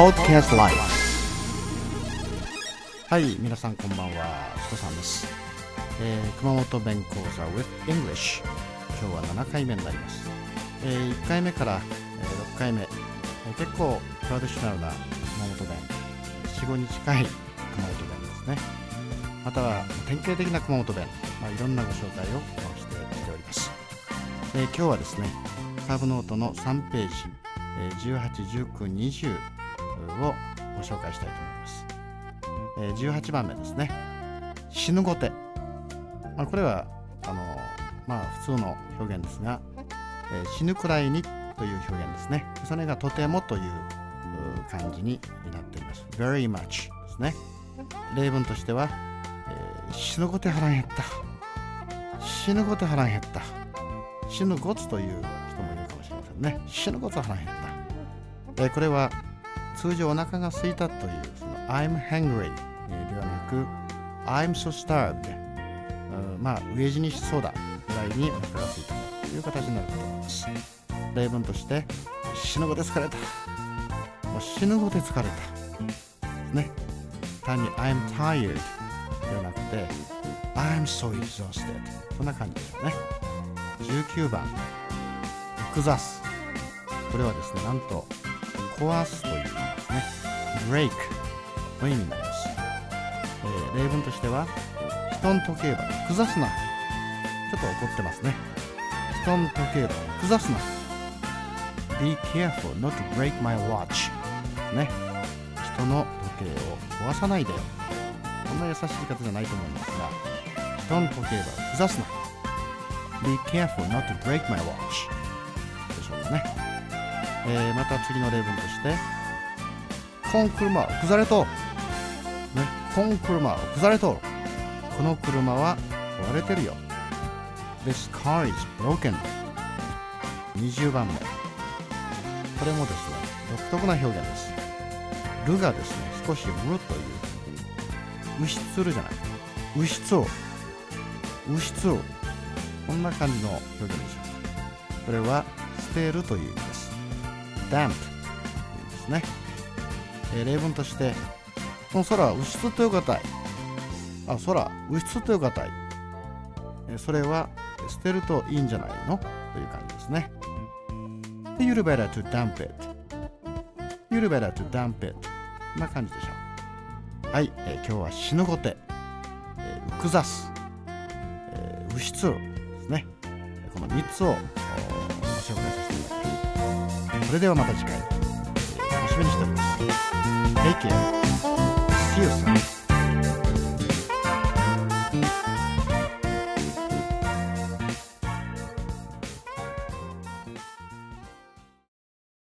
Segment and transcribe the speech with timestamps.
[0.00, 0.78] Podcast Life
[3.10, 4.54] はい皆さんこんばんは。
[4.64, 5.26] チコさんです、
[6.00, 8.40] えー熊本弁講座 with English
[8.98, 10.30] 今日は7回目になります、
[10.86, 11.82] えー1回目から、
[12.18, 12.88] えー6回目、えー
[13.58, 15.76] 結構トラディショナルな熊本弁。
[16.46, 18.80] 45に近い熊本弁ですね。
[19.44, 21.06] または典型的な熊本弁、
[21.42, 22.26] まあ、いろんなご紹介を
[22.78, 23.70] してきております、
[24.54, 25.28] えー今日はですね
[25.86, 27.14] サブノートの3ページ、
[27.80, 29.59] えー18、19、20
[30.06, 30.34] を
[30.76, 31.86] ご紹介したいと思います、
[32.78, 33.90] えー18番目ですね。
[34.70, 35.30] 死ぬごて、
[36.36, 36.86] まあ、これは
[37.24, 37.34] あの
[38.06, 39.60] まあ普通の表現ですが、
[40.32, 41.28] えー死ぬくらいにと
[41.64, 42.44] いう表現ですね。
[42.64, 43.62] それがとてもという
[44.70, 45.20] 感じに
[45.52, 46.06] なっています。
[46.12, 47.34] very much ですね。
[48.16, 48.88] 例文としては、
[49.48, 51.04] えー死ぬごて腹減った。
[52.24, 53.42] 死ぬごて腹減った。
[54.28, 56.60] 死ぬごつという人もいるかもしれませんね。
[56.68, 57.46] 死ぬごつ腹減っ
[58.56, 59.10] た、えーこれは
[59.80, 62.54] 通常お腹が空いたというその I'm hungry
[62.88, 63.66] ではなく
[64.26, 65.26] I'm so starved
[66.36, 67.54] うんまあ飢え死にしそうだ
[67.88, 70.46] ぐらいにお腹が空いたという形になると思います。
[71.14, 71.84] 例文として
[72.34, 73.16] 死ぬごて疲れた。
[74.40, 76.54] 死ぬごて疲れた。
[76.54, 76.70] ね。
[77.42, 79.86] 単に I'm tired ではなくて
[80.54, 81.64] I'm so exhausted
[82.16, 82.94] そんな感じですね。
[83.80, 84.42] 19番
[85.70, 86.20] 複雑
[87.10, 88.04] これはですねなんと
[88.76, 89.69] 壊すという。
[89.90, 90.70] ですね。
[90.70, 90.90] break
[91.82, 92.48] の意味なります、
[93.44, 94.46] えー例文としては
[95.12, 98.34] 人の時計箱崩すなちょっと怒ってますね。
[99.22, 100.58] 人の時計箱崩すな。
[102.00, 104.10] Be careful not to break my watch
[104.74, 104.88] ね。
[105.74, 106.06] 人の
[106.38, 106.50] 時計
[107.04, 107.58] を壊さないでよ。
[108.48, 110.08] こんな優しい方じゃないと思いますが
[110.78, 112.04] 人の時計箱崩すな。
[113.22, 115.08] Be careful not to break my watch
[115.94, 116.42] でしょうかね、
[117.46, 119.19] えーまた次の例文として
[120.32, 121.48] こん車は崩れと、ね、
[122.94, 124.20] こん車は崩れと
[124.96, 125.76] この車は
[126.32, 126.74] 壊れてるよ。
[127.84, 129.12] This car is broken
[130.56, 131.14] 20番目。
[131.14, 131.20] こ
[132.64, 133.16] れもですね
[133.50, 134.52] 独特な表現です。
[135.48, 136.96] るがですね少しるとい
[138.38, 138.44] う。
[138.44, 139.20] うしつるじゃなくて
[139.78, 140.26] うしつを。
[141.52, 141.98] うしつを。
[142.86, 144.02] こんな感じの表現でしょ
[145.02, 145.06] う。
[145.06, 145.44] これは
[145.88, 146.92] 捨てるという意味です。
[147.68, 149.22] damp という意味ですね、
[150.34, 151.12] えー例文として
[151.92, 153.20] この空はうしつというかたい。
[154.28, 155.70] あ空うしつというかたい。
[156.88, 157.48] えーそれは
[157.88, 159.18] 捨てるといいんじゃないの？
[159.18, 159.26] と
[159.58, 160.30] いう感じですね。
[161.58, 162.72] You'd better to dump it
[164.10, 165.20] You'd better to dump it こ
[165.78, 166.28] んな感じでしょ
[167.30, 167.32] う。
[167.32, 168.76] はい、えー今日は死ぬごて、
[169.58, 170.50] えー、うくざす、
[170.86, 173.06] えー、うしつですね。
[173.74, 174.46] この3つをご紹介
[175.36, 175.54] さ
[175.88, 177.26] せていただきます。
[177.26, 179.69] それではまた次回、楽しみにしております。
[180.82, 180.88] See
[182.22, 182.69] you soon.